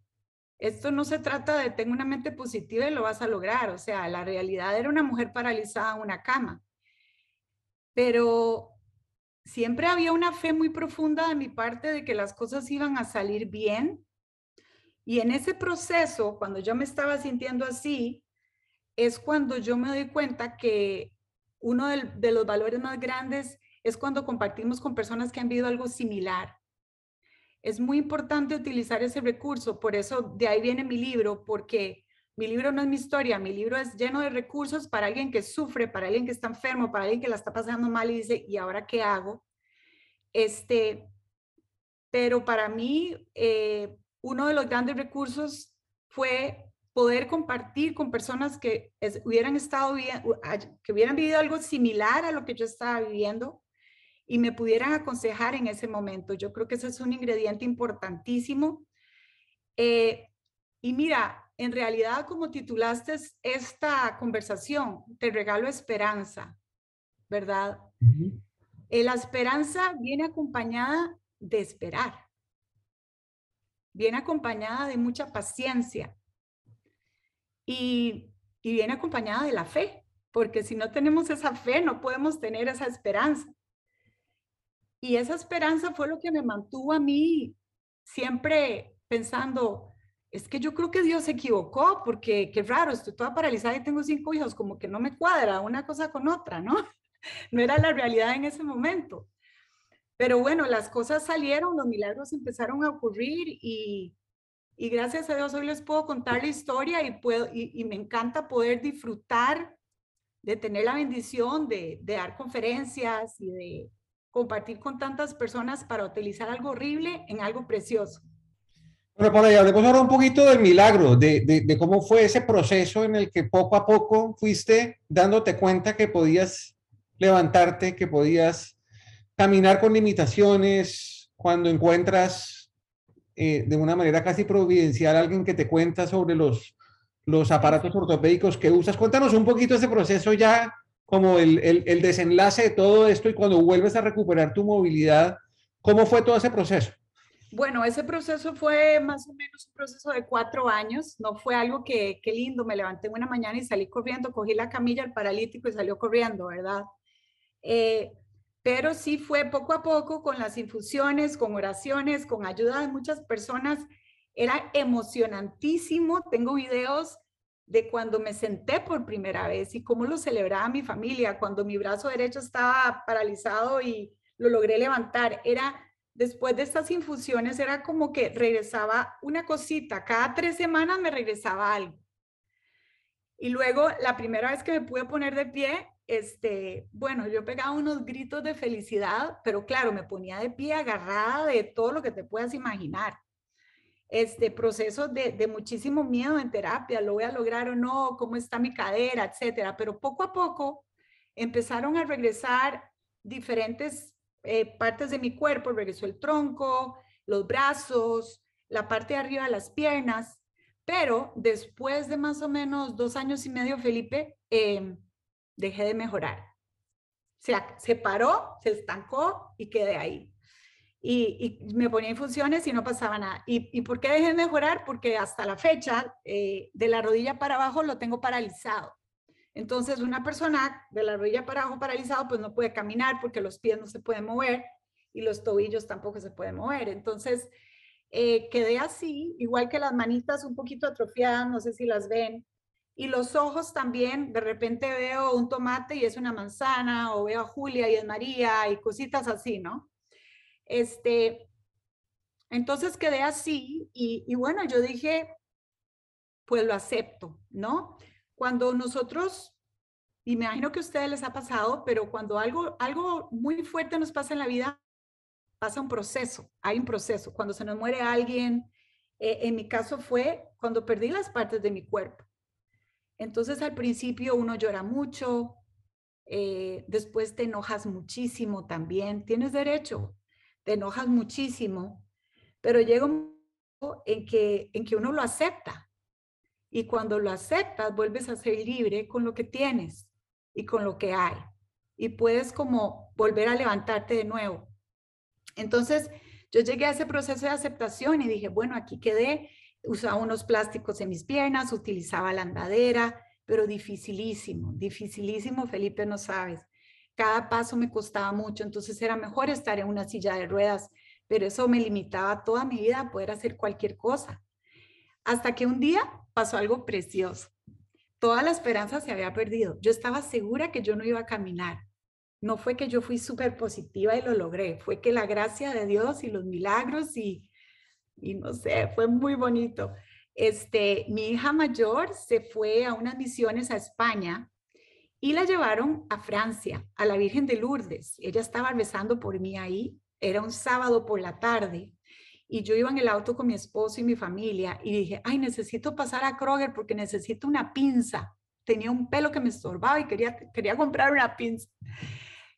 [0.58, 3.70] Esto no se trata de tengo una mente positiva y lo vas a lograr.
[3.70, 6.62] O sea, la realidad era una mujer paralizada en una cama.
[7.92, 8.70] Pero
[9.44, 13.04] siempre había una fe muy profunda de mi parte de que las cosas iban a
[13.04, 14.04] salir bien.
[15.04, 18.24] Y en ese proceso, cuando yo me estaba sintiendo así,
[18.96, 21.12] es cuando yo me doy cuenta que
[21.60, 25.86] uno de, los valores más grandes es cuando compartimos con personas que han vivido algo
[25.86, 26.56] similar.
[27.66, 32.46] Es muy importante utilizar ese recurso, por eso de ahí viene mi libro, porque mi
[32.46, 35.88] libro no es mi historia, mi libro es lleno de recursos para alguien que sufre,
[35.88, 38.56] para alguien que está enfermo, para alguien que la está pasando mal y dice, ¿y
[38.56, 39.44] ahora qué hago?
[40.32, 41.10] Este,
[42.12, 45.76] pero para mí, eh, uno de los grandes recursos
[46.06, 49.96] fue poder compartir con personas que hubieran estado
[50.84, 53.60] que hubieran vivido algo similar a lo que yo estaba viviendo
[54.26, 56.34] y me pudieran aconsejar en ese momento.
[56.34, 58.84] Yo creo que ese es un ingrediente importantísimo.
[59.76, 60.28] Eh,
[60.80, 66.56] y mira, en realidad, como titulaste esta conversación, te regalo esperanza,
[67.28, 67.78] ¿verdad?
[68.88, 72.14] Eh, la esperanza viene acompañada de esperar,
[73.92, 76.14] viene acompañada de mucha paciencia
[77.64, 82.38] y, y viene acompañada de la fe, porque si no tenemos esa fe, no podemos
[82.38, 83.55] tener esa esperanza.
[85.00, 87.54] Y esa esperanza fue lo que me mantuvo a mí
[88.04, 89.94] siempre pensando,
[90.30, 93.82] es que yo creo que Dios se equivocó porque qué raro, estoy toda paralizada y
[93.82, 96.74] tengo cinco hijos, como que no me cuadra una cosa con otra, ¿no?
[97.50, 99.28] No era la realidad en ese momento.
[100.16, 104.14] Pero bueno, las cosas salieron, los milagros empezaron a ocurrir y,
[104.76, 108.46] y gracias a Dios hoy les puedo contar la historia y, puedo, y, me encanta
[108.46, 109.76] poder disfrutar
[110.42, 113.90] de tener la bendición de, de dar conferencias y de
[114.36, 118.20] compartir con tantas personas para utilizar algo horrible en algo precioso.
[119.16, 123.02] Bueno, por ahí hablemos ahora un poquito del milagro, de, de, cómo fue ese proceso
[123.02, 126.76] en el que poco a poco fuiste dándote cuenta que podías
[127.16, 128.76] levantarte, que podías
[129.36, 132.70] caminar con limitaciones, cuando encuentras
[133.36, 136.76] eh, de una manera casi providencial a alguien que te cuenta sobre los,
[137.24, 138.98] los aparatos ortopédicos que usas.
[138.98, 140.74] Cuéntanos un poquito ese proceso ya,
[141.06, 145.38] como el, el, desenlace de todo esto y cuando vuelves a recuperar tu movilidad,
[145.80, 146.92] ¿cómo fue todo ese proceso?
[147.52, 151.84] Bueno, ese proceso fue más o menos un proceso de cuatro años, no fue algo
[151.84, 155.68] que, qué lindo, me levanté una mañana y salí corriendo, cogí la camilla, el paralítico
[155.68, 156.82] y salió corriendo, ¿verdad?
[157.62, 158.12] Eh,
[158.66, 163.20] pero sí fue poco a poco con las infusiones, con oraciones, con ayuda de muchas
[163.20, 163.78] personas.
[164.34, 166.22] Era emocionantísimo.
[166.32, 167.16] Tengo videos
[167.66, 171.76] de cuando me senté por primera vez y cómo lo celebraba mi familia, cuando mi
[171.76, 175.40] brazo derecho estaba paralizado y lo logré levantar.
[175.44, 175.74] Era
[176.14, 181.74] después de estas infusiones era como que regresaba una cosita, cada tres semanas me regresaba
[181.74, 181.98] algo.
[183.38, 187.72] Y luego la primera vez que me pude poner de pie, este, bueno, yo pegaba
[187.72, 192.12] unos gritos de felicidad, pero claro, me ponía de pie agarrada de todo lo que
[192.12, 193.18] te puedas imaginar.
[194.08, 198.36] Este proceso de, de muchísimo miedo en terapia, lo voy a lograr o no, cómo
[198.36, 199.76] está mi cadera, etcétera.
[199.76, 200.84] Pero poco a poco
[201.34, 202.82] empezaron a regresar
[203.22, 209.44] diferentes eh, partes de mi cuerpo, regresó el tronco, los brazos, la parte de arriba
[209.44, 210.40] de las piernas,
[210.84, 214.96] pero después de más o menos dos años y medio, Felipe, em,
[215.56, 216.44] dejé de mejorar.
[217.38, 220.32] Se paró, se estancó y quedé ahí.
[221.02, 223.44] Y, me ponía en funciones y no pasaba nada.
[223.46, 224.84] ¿Y, y por qué dejé de mejorar?
[224.84, 228.92] Porque hasta la fecha, eh, de la rodilla para abajo lo tengo paralizado.
[229.54, 233.58] Entonces, una persona de la rodilla para abajo paralizado, pues no puede caminar porque los
[233.58, 234.64] pies no se pueden mover
[235.14, 236.90] y los tobillos tampoco se pueden mover.
[236.90, 237.48] Entonces,
[238.10, 242.46] eh, quedé así, igual que las manitas un poquito atrofiadas, no sé si las ven.
[242.94, 247.40] Y los ojos también, de repente veo un tomate y es una manzana, o veo
[247.40, 249.88] a Julia y es María y cositas así, ¿no?
[250.66, 251.48] Este,
[252.50, 255.28] entonces quedé así y, bueno, yo dije,
[256.44, 257.96] pues lo acepto, ¿no?
[258.34, 259.54] Cuando nosotros,
[260.24, 263.98] y me imagino que a ustedes les ha pasado, pero cuando algo, algo muy fuerte
[263.98, 264.80] nos pasa en la vida,
[265.58, 267.32] pasa un proceso, hay un proceso.
[267.32, 268.70] Cuando se nos muere alguien,
[269.18, 272.24] eh, en mi caso fue cuando perdí las partes de mi cuerpo.
[273.18, 275.56] Entonces al principio uno llora mucho,
[276.26, 280.14] eh, después te enojas muchísimo también, tienes derecho,
[280.66, 282.04] te enojas muchísimo,
[282.60, 283.38] pero llega un
[283.80, 285.88] momento en que, en que uno lo acepta
[286.72, 290.08] y cuando lo aceptas, vuelves a ser libre con lo que tienes
[290.52, 291.36] y con lo que hay.
[291.96, 294.68] Y puedes como volver a levantarte de nuevo.
[295.54, 296.10] Entonces,
[296.50, 299.48] yo llegué a ese proceso de aceptación y dije, bueno, aquí quedé,
[299.84, 306.66] usaba unos plásticos en mis piernas, utilizaba la andadera, pero dificilísimo, dificilísimo, Felipe, no sabes.
[307.16, 310.90] Cada paso me costaba mucho, entonces era mejor estar en una silla de ruedas,
[311.26, 314.42] pero eso me limitaba toda mi vida a poder hacer cualquier cosa.
[315.24, 316.02] Hasta que un día
[316.34, 317.48] pasó algo precioso.
[318.18, 319.78] Toda la esperanza se había perdido.
[319.80, 321.78] Yo estaba segura que yo no iba a caminar.
[322.40, 325.86] No fue que yo fui súper positiva y lo logré, fue que la gracia de
[325.86, 327.48] Dios y los milagros y,
[328.16, 329.92] y no sé, fue muy bonito.
[330.34, 334.50] Este, mi hija mayor se fue a unas misiones a España
[335.26, 338.14] y la llevaron a Francia, a la Virgen de Lourdes.
[338.20, 339.98] Ella estaba rezando por mí ahí.
[340.20, 341.92] Era un sábado por la tarde
[342.46, 345.38] y yo iba en el auto con mi esposo y mi familia y dije, ay,
[345.38, 348.36] necesito pasar a Kroger porque necesito una pinza.
[348.62, 351.68] Tenía un pelo que me estorbaba y quería, quería comprar una pinza.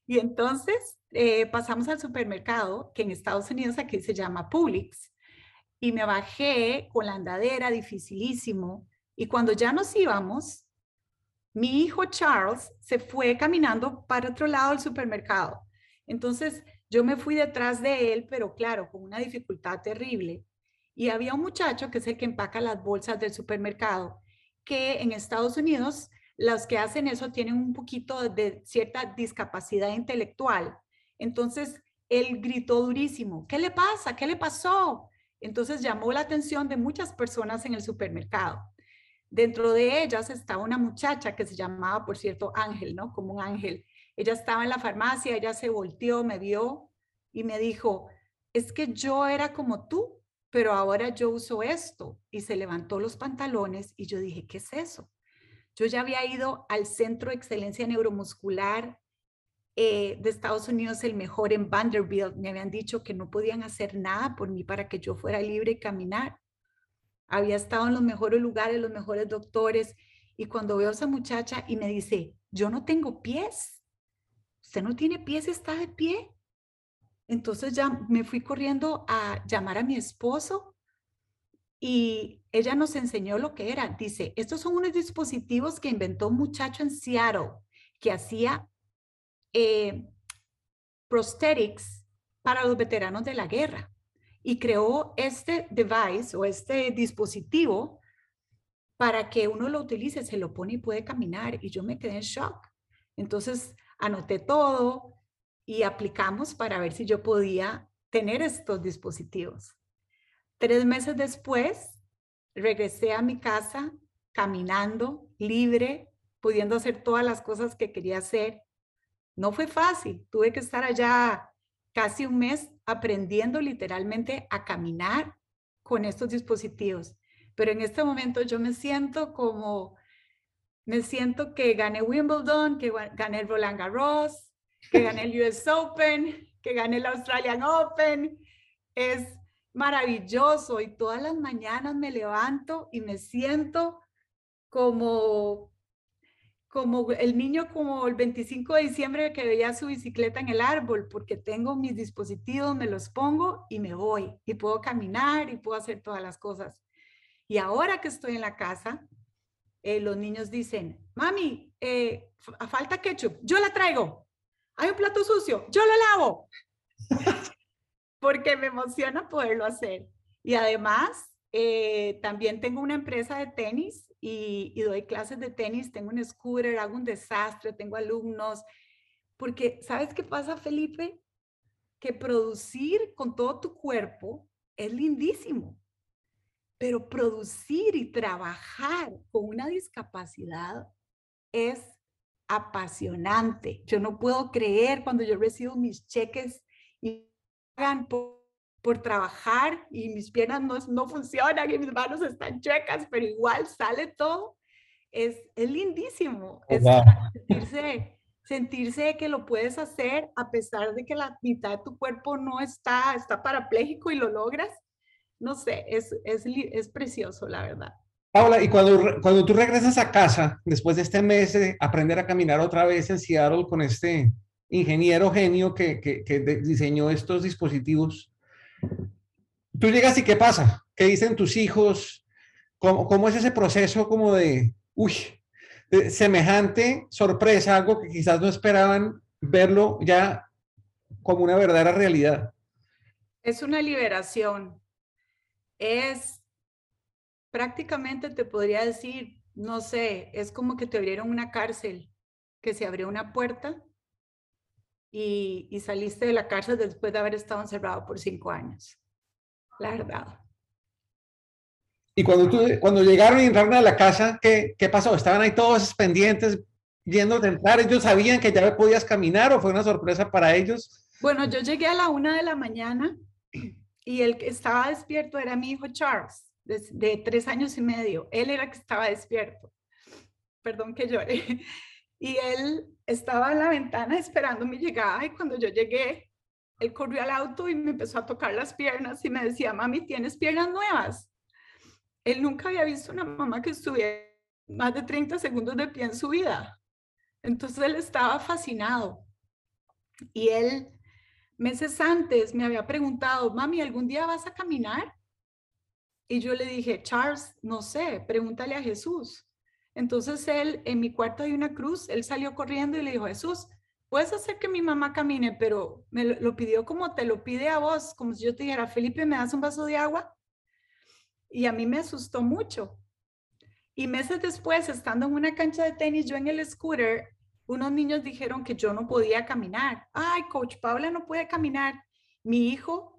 [0.07, 5.11] Y entonces eh, pasamos al supermercado, que en Estados Unidos aquí se llama Publix,
[5.81, 8.87] y me bajé con la andadera, dificilísimo.
[9.17, 10.68] Y cuando ya nos íbamos,
[11.53, 15.61] mi hijo Charles se fue caminando para otro lado del supermercado.
[16.07, 20.45] Entonces, yo me fui detrás de él, pero claro, con una dificultad terrible.
[20.95, 24.21] Y había un muchacho que es el que empaca las bolsas del supermercado,
[24.65, 30.79] que en Estados Unidos los que hacen eso tienen un poquito de cierta discapacidad intelectual.
[31.19, 34.17] Entonces, él gritó durísimo, ¿qué le pasa?
[34.17, 35.11] ¿Qué le pasó?
[35.41, 38.61] Entonces llamó la atención de muchas personas en el supermercado.
[39.31, 43.13] Dentro de ellas estaba una muchacha que se llamaba, por cierto, Ángel, ¿no?
[43.13, 43.85] Como un ángel.
[44.17, 46.91] Ella estaba en la farmacia, ella se volteó, me vio
[47.33, 48.09] y me dijo,
[48.53, 52.19] es que yo era como tú, pero ahora yo uso esto.
[52.31, 55.11] Y se levantó los pantalones y yo dije, ¿qué es eso?
[55.77, 58.99] Yo ya había ido al Centro de Excelencia Neuromuscular
[59.77, 62.35] eh, de Estados Unidos, el mejor en Vanderbilt.
[62.35, 65.73] Me habían dicho que no podían hacer nada por mí para que yo fuera libre
[65.73, 66.41] y caminar.
[67.29, 69.95] Había estado en los mejores lugares, los mejores doctores,
[70.37, 73.83] y cuando veo a esa muchacha y me dice, yo no tengo pies,
[74.63, 76.31] usted no tiene pies, está de pie.
[77.27, 80.75] Entonces ya me fui corriendo a llamar a mi esposo
[81.81, 83.97] y ella nos enseñó lo que era.
[83.99, 87.51] Dice, estos son unos dispositivos que inventó un muchacho en Seattle
[88.01, 88.67] que hacía
[89.53, 90.07] eh,
[91.09, 92.07] prosthetics
[92.43, 93.93] para los veteranos de la guerra
[94.49, 98.01] y creó este device o este dispositivo
[98.97, 102.15] para que uno lo utilice, se lo pone y puede caminar y yo me quedé
[102.15, 102.67] en shock.
[103.19, 105.21] Entonces anoté todo
[105.67, 109.77] y aplicamos para ver si yo podía tener estos dispositivos.
[110.57, 112.01] Tres meses después,
[112.55, 113.93] regresé a mi casa
[114.33, 118.63] caminando, libre, pudiendo hacer todas las cosas que quería hacer.
[119.37, 121.53] No fue fácil, tuve que estar allá
[121.93, 125.37] casi un mes aprendiendo literalmente a caminar
[125.83, 127.17] con estos dispositivos.
[127.55, 129.97] Pero en este momento yo me siento como,
[130.85, 134.51] me siento que gané Wimbledon, que gané el Roland Garros,
[134.91, 138.39] que gané el US Open, que gané el Australian Open.
[138.95, 139.27] Es
[139.73, 144.01] maravilloso y todas las mañanas me levanto y me siento
[144.69, 145.73] como
[146.69, 151.09] como el niño como el 25 de diciembre que veía su bicicleta en el árbol,
[151.09, 155.79] porque tengo mis dispositivos, me los pongo y me voy y puedo caminar y puedo
[155.79, 156.83] hacer todas las cosas.
[157.49, 159.07] Y ahora que estoy en la casa,
[159.83, 162.31] eh, los niños dicen, mami, eh,
[162.69, 164.27] falta ketchup, yo la traigo.
[164.77, 166.49] Hay un plato sucio, yo lo lavo.
[168.19, 170.09] porque me emociona poderlo hacer.
[170.43, 176.11] Y además, eh, también tengo una empresa de tenis y, doy clases de tenis, tengo
[176.11, 178.63] un scooter, hago un desastre, tengo alumnos,
[179.37, 181.23] porque ¿sabes qué pasa, Felipe?
[182.01, 185.79] Que producir con todo tu cuerpo es lindísimo,
[186.79, 190.89] pero producir y trabajar con una discapacidad
[191.53, 191.81] es
[192.49, 193.83] apasionante.
[193.85, 196.63] Yo no puedo creer cuando yo recibo mis cheques
[197.01, 197.31] y
[197.75, 198.38] pagan por
[198.83, 203.67] por trabajar y mis piernas no, no funcionan y mis manos están chuecas, pero igual
[203.67, 204.57] sale todo,
[205.11, 206.63] es, es lindísimo.
[206.69, 206.83] Es
[207.33, 212.37] sentirse, sentirse que lo puedes hacer a pesar de que la mitad de tu cuerpo
[212.37, 214.71] no está, está parapléjico y lo logras.
[215.41, 217.93] No sé, es, es, es precioso, la verdad.
[218.31, 222.27] Paula, y cuando, cuando tú regresas a casa, después de este mes de aprender a
[222.27, 224.33] caminar otra vez en Seattle con este
[224.69, 228.31] ingeniero genio que, que, que diseñó estos dispositivos,
[229.79, 230.85] Tú llegas y ¿qué pasa?
[230.95, 232.27] ¿Qué dicen tus hijos?
[232.79, 235.13] ¿Cómo, es ese proceso como de, uy,
[235.91, 240.49] de semejante sorpresa, algo que quizás no esperaban verlo ya
[241.23, 242.53] como una verdadera realidad?
[243.43, 244.81] Es una liberación.
[245.79, 246.41] Es
[247.51, 252.11] prácticamente, te podría decir, no sé, es como que te abrieron una cárcel,
[252.61, 253.83] que se abrió una puerta
[255.11, 258.99] y, y saliste de la cárcel después de haber estado encerrado por cinco años
[259.79, 260.39] la verdad.
[262.15, 265.15] Y cuando, tú, cuando llegaron y entraron a la casa, ¿qué, ¿qué pasó?
[265.15, 266.59] ¿Estaban ahí todos pendientes
[267.05, 267.81] yendo a entrar?
[267.81, 271.07] ¿Ellos sabían que ya podías caminar o fue una sorpresa para ellos?
[271.21, 273.17] Bueno, yo llegué a la una de la mañana
[274.05, 278.29] y el que estaba despierto era mi hijo Charles, de, de tres años y medio.
[278.33, 279.73] Él era el que estaba despierto.
[280.63, 281.61] Perdón que llore.
[282.19, 286.31] Y él estaba en la ventana esperando mi llegada y cuando yo llegué,
[286.81, 290.07] él corrió al auto y me empezó a tocar las piernas y me decía, mami,
[290.07, 291.31] ¿tienes piernas nuevas?
[292.25, 294.23] Él nunca había visto una mamá que estuviera
[294.69, 296.79] más de 30 segundos de pie en su vida.
[297.43, 299.25] Entonces él estaba fascinado.
[300.33, 300.89] Y él,
[301.57, 305.15] meses antes, me había preguntado, mami, ¿algún día vas a caminar?
[306.29, 309.48] Y yo le dije, Charles, no sé, pregúntale a Jesús.
[309.99, 313.67] Entonces él, en mi cuarto hay una cruz, él salió corriendo y le dijo, Jesús,
[314.09, 317.79] puedes hacer que mi mamá camine, pero me lo, pidió como te lo pide a
[317.79, 320.33] vos, como si yo te dijera, Felipe, ¿me das un vaso de agua?
[321.51, 322.97] Y a mí me asustó mucho.
[323.93, 328.23] Y meses después, estando en una cancha de tenis, yo en el scooter, unos niños
[328.23, 330.07] dijeron que yo no podía caminar.
[330.13, 331.95] Ay, coach Paula no puede caminar.
[332.45, 333.18] Mi hijo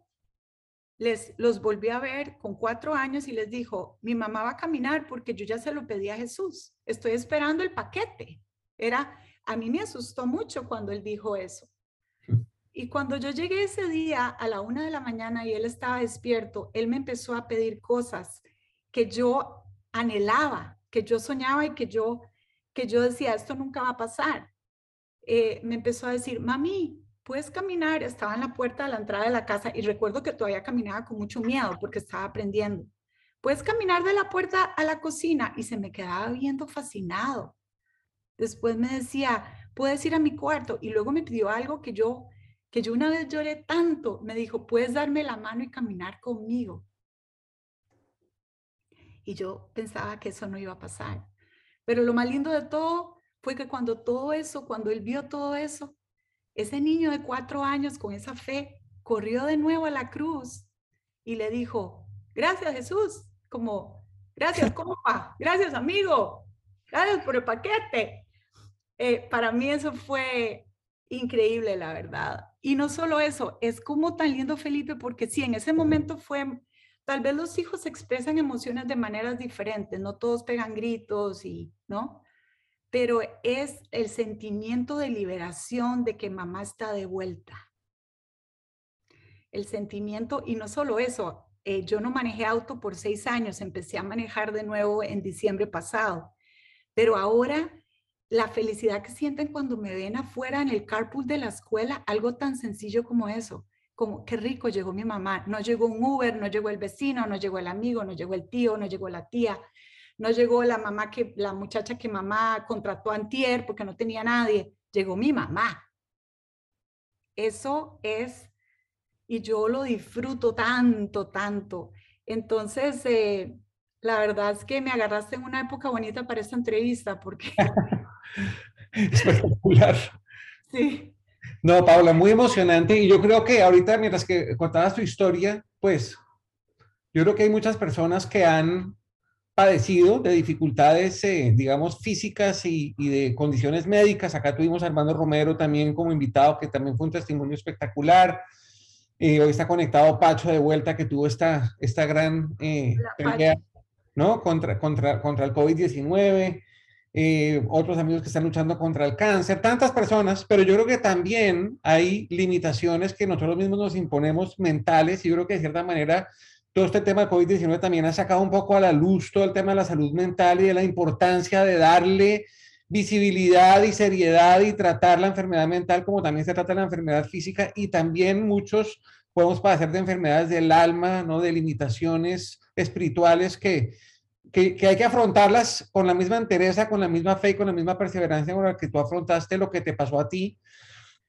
[1.00, 4.58] les los volvió a ver con cuatro años y les dijo, mi mamá va a
[4.58, 6.76] caminar porque yo ya se lo pedí a Jesús.
[6.86, 8.42] Estoy esperando el paquete.
[8.78, 11.68] Era a mí me asustó mucho cuando él dijo eso.
[12.72, 16.02] Y cuando yo llegué ese día a la una de la mañana y él estaba
[16.02, 18.44] despierto, él me empezó a pedir cosas
[18.92, 22.22] que yo anhelaba, que yo soñaba y que yo,
[22.74, 24.54] que yo decía, esto nunca va a pasar.
[25.24, 28.02] Eh, me empezó a decir, mami, puedes caminar.
[28.02, 31.06] Estaba en la puerta de la entrada de la casa y recuerdo que todavía caminaba
[31.06, 32.88] con mucho miedo porque estaba aprendiendo.
[33.40, 37.56] puedes caminar de la puerta a la cocina y se me quedaba viendo fascinado.
[38.36, 42.26] Después me decía, puedes ir a mi cuarto y luego me pidió algo que yo
[42.72, 46.84] que yo una vez lloré tanto, me dijo, puedes darme la mano y caminar conmigo.
[49.24, 51.28] Y yo pensaba que eso no iba a pasar.
[51.86, 55.56] Pero lo más lindo de todo fue que cuando todo eso, cuando él vio todo
[55.56, 55.99] eso,
[56.62, 60.66] ese niño de cuatro años con esa fe corrió de nuevo a la cruz
[61.24, 66.46] y le dijo, gracias Jesús, como, gracias compa, gracias amigo,
[66.92, 68.26] gracias por el paquete.
[68.98, 70.68] Eh, para mí eso fue
[71.08, 72.46] increíble, la verdad.
[72.62, 76.46] Y no solo eso, es como tan lindo Felipe, porque sí, en ese momento fue,
[77.06, 82.22] tal vez los hijos expresan emociones de maneras diferentes, no todos pegan gritos y, ¿no?
[82.90, 87.72] Pero es el sentimiento de liberación de que mamá está de vuelta.
[89.52, 93.98] El sentimiento, y no solo eso, eh, yo no manejé auto por seis años, empecé
[93.98, 96.34] a manejar de nuevo en diciembre pasado,
[96.94, 97.72] pero ahora
[98.30, 102.36] la felicidad que sienten cuando me ven afuera en el carpool de la escuela, algo
[102.36, 106.48] tan sencillo como eso, como qué rico llegó mi mamá, no llegó un Uber, no
[106.48, 109.60] llegó el vecino, no llegó el amigo, no llegó el tío, no llegó la tía,
[110.20, 114.24] no llegó la mamá que la muchacha que mamá contrató a antier porque no tenía
[114.24, 115.82] nadie, llegó mi mamá.
[117.36, 118.50] Eso es
[119.28, 121.92] y yo lo disfruto tanto, tanto.
[122.26, 123.58] Entonces, eh,
[124.02, 127.54] la verdad es que me agarraste en una época bonita para esta entrevista porque
[128.92, 129.96] Espectacular.
[130.72, 131.16] Sí.
[131.64, 132.96] No, Paula, muy emocionante.
[132.96, 136.16] Y yo creo que ahorita, mientras que contabas tu historia, pues
[137.12, 138.96] yo creo que hay muchas personas que han
[139.60, 144.34] padecido de dificultades, eh, digamos, físicas y, de condiciones médicas.
[144.34, 148.42] Acá tuvimos a Armando Romero también como invitado, que también fue un testimonio espectacular.
[149.20, 153.58] Eh, hoy está conectado Pacho de vuelta, que tuvo esta, esta gran eh, pelea,
[154.16, 154.42] ¿no?
[154.42, 156.64] Contra, contra, contra el COVID-19.
[157.14, 161.00] Eh, otros amigos que están luchando contra el cáncer, tantas personas, pero yo creo que
[161.00, 165.84] también hay limitaciones que nosotros mismos nos imponemos mentales y yo creo que de cierta
[165.84, 166.30] manera
[166.74, 169.54] todo este tema de COVID-19 también ha sacado un poco a la luz todo el
[169.54, 172.46] tema de la salud mental y de la importancia de darle
[172.88, 177.72] visibilidad y seriedad y tratar la enfermedad mental como también se trata la enfermedad física
[177.76, 179.00] y también muchos
[179.34, 181.40] podemos padecer de enfermedades del alma, ¿no?
[181.40, 183.92] de limitaciones espirituales que,
[184.52, 187.74] que, hay que afrontarlas con la misma entereza, con la misma fe y con la
[187.74, 190.58] misma perseverancia con la que tú afrontaste lo que te pasó a ti.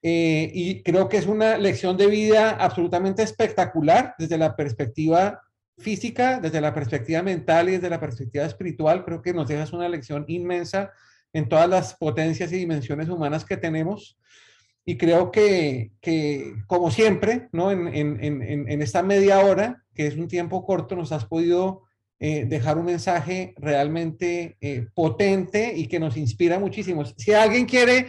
[0.02, 5.42] Eh, y creo que es una lección de vida absolutamente espectacular desde la perspectiva
[5.78, 9.04] física, desde la perspectiva mental y desde la perspectiva espiritual.
[9.04, 10.92] Creo que nos dejas una lección inmensa
[11.32, 14.18] en todas las potencias y dimensiones humanas que tenemos.
[14.84, 17.70] Y creo que, que como siempre, ¿no?
[17.70, 21.82] En, en, en, en, esta media hora, que es un tiempo corto, nos has podido
[22.22, 27.02] eh, dejar un mensaje realmente eh, potente y que nos inspira muchísimo.
[27.02, 28.09] Si alguien quiere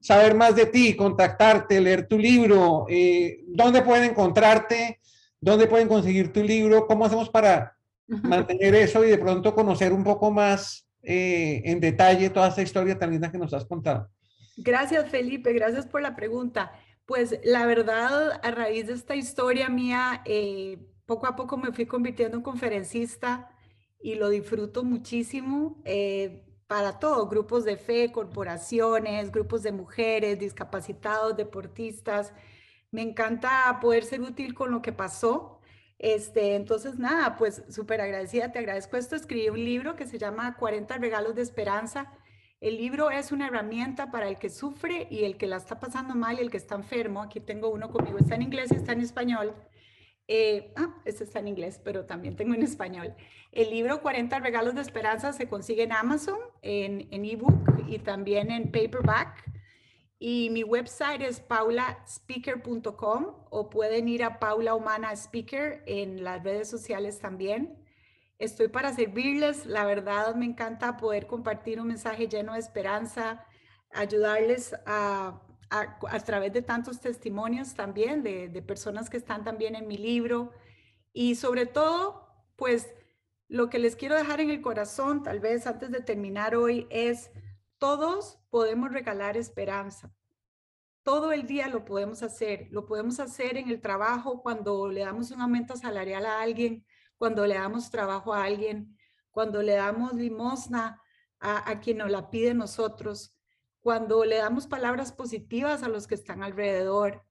[0.00, 4.98] saber más de ti, contactarte, leer tu libro, eh, ¿dónde pueden encontrarte?
[5.40, 6.88] ¿Dónde pueden conseguir tu libro?
[6.88, 7.76] ¿Cómo hacemos para
[8.08, 13.12] mantener eso y de pronto conocer un poco más en detalle toda esta historia tan
[13.12, 14.10] linda que nos has contado?
[14.56, 15.52] Gracias, Felipe.
[15.52, 16.72] Gracias por la pregunta.
[17.06, 20.22] Pues la verdad, a raíz de esta historia mía,
[21.06, 23.51] poco a poco me fui convirtiendo en conferencista
[24.02, 31.36] y lo disfruto muchísimo eh, para todo, grupos de fe, corporaciones, grupos de mujeres, discapacitados,
[31.36, 32.32] deportistas.
[32.90, 35.60] Me encanta poder ser útil con lo que pasó.
[35.98, 39.14] Este, entonces, nada, pues súper agradecida, te agradezco esto.
[39.14, 42.12] Escribí un libro que se llama 40 regalos de esperanza.
[42.60, 46.14] El libro es una herramienta para el que sufre y el que la está pasando
[46.14, 47.22] mal y el que está enfermo.
[47.22, 49.54] Aquí tengo uno conmigo, está en inglés y está en español.
[50.34, 53.14] Eh, ah, este está en inglés, pero también tengo en español.
[53.50, 58.50] El libro 40 regalos de esperanza se consigue en Amazon, en, en ebook y también
[58.50, 59.44] en paperback.
[60.18, 66.70] Y mi website es paulaspeaker.com o pueden ir a Paula Humana Speaker en las redes
[66.70, 67.84] sociales también.
[68.38, 69.66] Estoy para servirles.
[69.66, 73.44] La verdad me encanta poder compartir un mensaje lleno de esperanza,
[73.90, 75.42] ayudarles a
[75.72, 80.52] a, través de tantos testimonios también de, personas que están también en mi libro
[81.14, 82.94] y sobre todo, pues
[83.48, 87.30] lo que les quiero dejar en el corazón, tal vez antes de terminar hoy, es
[87.78, 90.14] todos podemos regalar esperanza.
[91.02, 92.68] Todo el día lo podemos hacer.
[92.70, 97.46] Lo podemos hacer en el trabajo cuando le damos un aumento salarial a alguien, cuando
[97.46, 98.96] le damos trabajo a alguien,
[99.30, 101.02] cuando le damos limosna
[101.40, 103.34] a, a quien nos la pide nosotros
[103.82, 107.24] cuando le damos palabras positivas a los que están alrededor,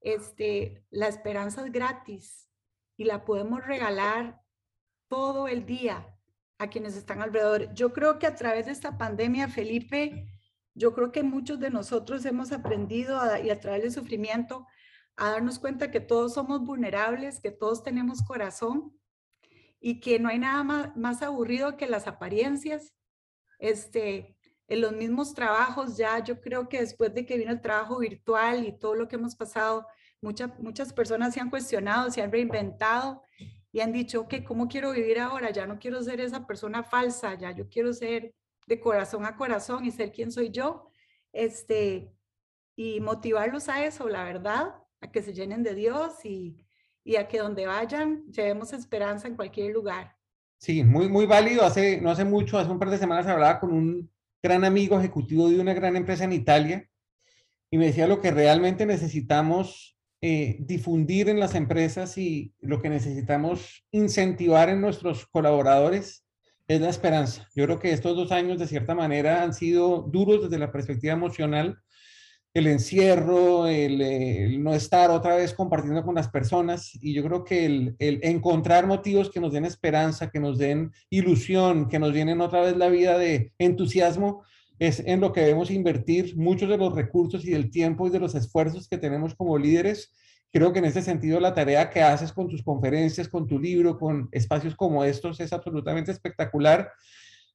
[0.00, 2.48] este, la esperanza es gratis
[2.96, 4.40] y la podemos regalar
[5.08, 6.18] todo el día
[6.58, 7.72] a quienes están alrededor.
[7.74, 10.26] Yo creo que a través de esta pandemia, Felipe,
[10.74, 14.66] yo creo que muchos de nosotros hemos aprendido y a través del sufrimiento
[15.16, 18.98] a darnos cuenta que todos somos vulnerables, que todos tenemos corazón
[19.78, 22.94] y que no hay nada más, más aburrido que las apariencias.
[23.58, 24.37] Este,
[24.68, 28.66] en los mismos trabajos ya, yo creo que después de que vino el trabajo virtual
[28.66, 29.86] y todo lo que hemos pasado,
[30.20, 33.22] muchas muchas personas se han cuestionado, se han reinventado
[33.72, 35.50] y han dicho, ok, ¿cómo quiero vivir ahora?
[35.50, 38.34] Ya no quiero ser esa persona falsa, ya yo quiero ser
[38.66, 40.90] de corazón a corazón y ser quien soy yo.
[41.32, 42.12] Este,
[42.76, 46.66] y motivarlos a eso, la verdad, a que se llenen de Dios y,
[47.04, 50.16] y a que donde vayan llevemos esperanza en cualquier lugar.
[50.58, 51.62] Sí, muy, muy válido.
[51.62, 54.10] Hace, no hace mucho, hace un par de semanas hablaba con un
[54.42, 56.88] gran amigo ejecutivo de una gran empresa en Italia
[57.70, 62.88] y me decía lo que realmente necesitamos eh, difundir en las empresas y lo que
[62.88, 66.24] necesitamos incentivar en nuestros colaboradores
[66.66, 67.48] es la esperanza.
[67.54, 71.14] Yo creo que estos dos años de cierta manera han sido duros desde la perspectiva
[71.14, 71.78] emocional
[72.54, 76.92] el encierro, el, no estar otra vez compartiendo con las personas.
[77.00, 81.88] Y yo creo que el, encontrar motivos que nos den esperanza, que nos den ilusión,
[81.88, 84.42] que nos llenen otra vez la vida de entusiasmo,
[84.78, 88.20] es en lo que debemos invertir muchos de los recursos y del tiempo y de
[88.20, 90.12] los esfuerzos que tenemos como líderes.
[90.52, 93.98] Creo que en ese sentido la tarea que haces con tus conferencias, con tu libro,
[93.98, 96.90] con espacios como estos es absolutamente espectacular,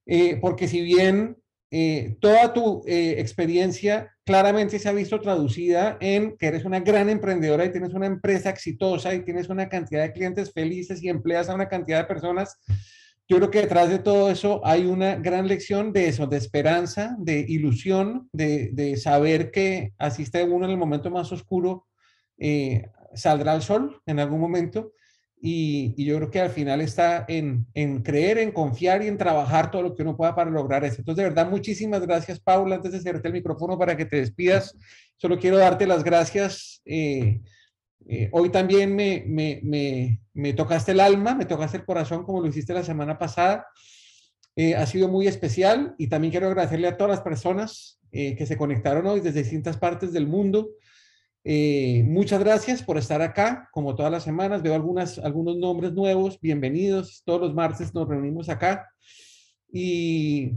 [0.06, 1.38] eh, porque si bien
[1.76, 7.10] eh, toda tu eh, experiencia claramente se ha visto traducida en que eres una gran
[7.10, 11.50] emprendedora y tienes una empresa exitosa y tienes una cantidad de clientes felices y empleas
[11.50, 12.60] a una cantidad de personas.
[13.28, 17.16] Yo creo que detrás de todo eso hay una gran lección de eso, de esperanza,
[17.18, 21.88] de ilusión, de, saber que asiste uno en el momento más oscuro,
[22.38, 24.92] eh, saldrá el sol en algún momento
[25.46, 29.72] y, yo creo que al final está en, en, creer, en confiar y en trabajar
[29.72, 31.00] todo lo que uno pueda para lograr eso.
[31.00, 32.76] Entonces, de verdad, muchísimas gracias, Paula.
[32.76, 34.74] Antes de cerrarte el micrófono para que te despidas,
[35.18, 36.82] solo quiero darte las gracias.
[36.86, 37.42] Eh,
[38.08, 42.40] eh, hoy también me, me, me, me, tocaste el alma, me tocaste el corazón como
[42.40, 43.68] lo hiciste la semana pasada.
[44.56, 48.58] Eh, ha sido muy especial y también quiero agradecerle a todas las personas que se
[48.58, 50.70] conectaron hoy desde distintas partes del mundo.
[51.46, 54.62] Eh, muchas gracias por estar acá, como todas las semanas.
[54.62, 56.40] Veo algunas, algunos nombres nuevos.
[56.40, 57.22] Bienvenidos.
[57.26, 58.90] Todos los martes nos reunimos acá.
[59.72, 60.54] Y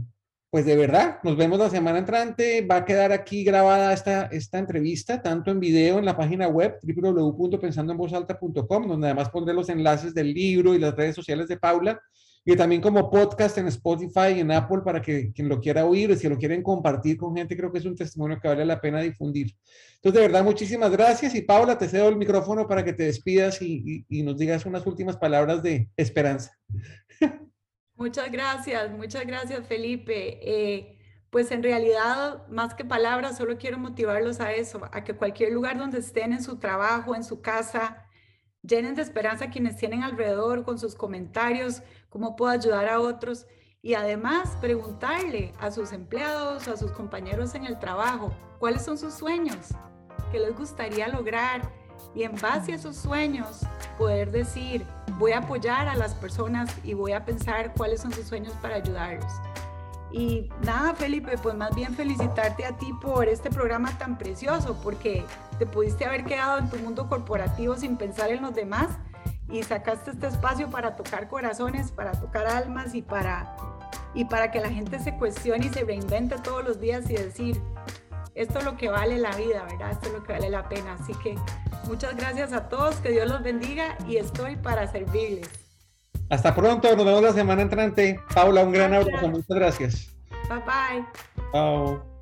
[0.49, 2.65] pues de verdad, nos vemos la semana entrante.
[2.65, 6.79] Va a quedar aquí grabada esta, esta entrevista, tanto en video en la página web
[6.81, 12.01] www.pensandoenvozalta.com, donde además pondré los enlaces del libro y las redes sociales de Paula
[12.49, 16.15] y también como podcast en Spotify y en Apple para que quien lo quiera oír,
[16.15, 19.01] si lo quieren compartir con gente, creo que es un testimonio que vale la pena
[19.01, 19.53] difundir.
[19.95, 23.61] Entonces, de verdad, muchísimas gracias y Paula, te cedo el micrófono para que te despidas
[23.61, 26.57] y, nos digas unas últimas palabras de esperanza.
[27.95, 30.39] Muchas gracias, muchas gracias Felipe.
[30.41, 35.51] Eh, pues en realidad, más que palabras, solo quiero motivarlos a eso, a que cualquier
[35.51, 38.06] lugar donde estén en su trabajo, en su casa,
[38.67, 43.47] llenen de esperanza quienes tienen alrededor con sus comentarios, cómo puedo ayudar a otros
[43.81, 49.13] y además preguntarle a sus empleados, a sus compañeros en el trabajo, cuáles son sus
[49.13, 49.69] sueños,
[50.31, 51.61] qué les gustaría lograr
[52.13, 53.61] y en base a esos sueños
[53.97, 54.85] poder decir,
[55.17, 58.75] voy a apoyar a las personas y voy a pensar cuáles son sus sueños para
[58.75, 59.31] ayudarlos.
[60.11, 65.25] Y nada, Felipe, pues más bien felicitarte a ti por este programa tan precioso, porque
[65.59, 68.87] te pudiste haber quedado en tu mundo corporativo sin pensar en los demás
[69.49, 73.55] y sacaste este espacio para tocar corazones, para tocar almas y para,
[74.13, 77.61] y para que la gente se cuestione y se reinvente todos los días y decir,
[78.35, 79.91] esto es lo que vale la vida, ¿verdad?
[79.91, 80.93] Esto es lo que vale la pena.
[80.93, 81.35] Así que
[81.85, 85.66] muchas gracias a todos, que Dios los bendiga y estoy para servirles.
[86.29, 88.19] Hasta pronto, nos vemos la semana entrante.
[88.33, 90.15] Paula, un gran abrazo, muchas gracias.
[90.49, 91.05] Bye bye.
[91.51, 92.16] Chao.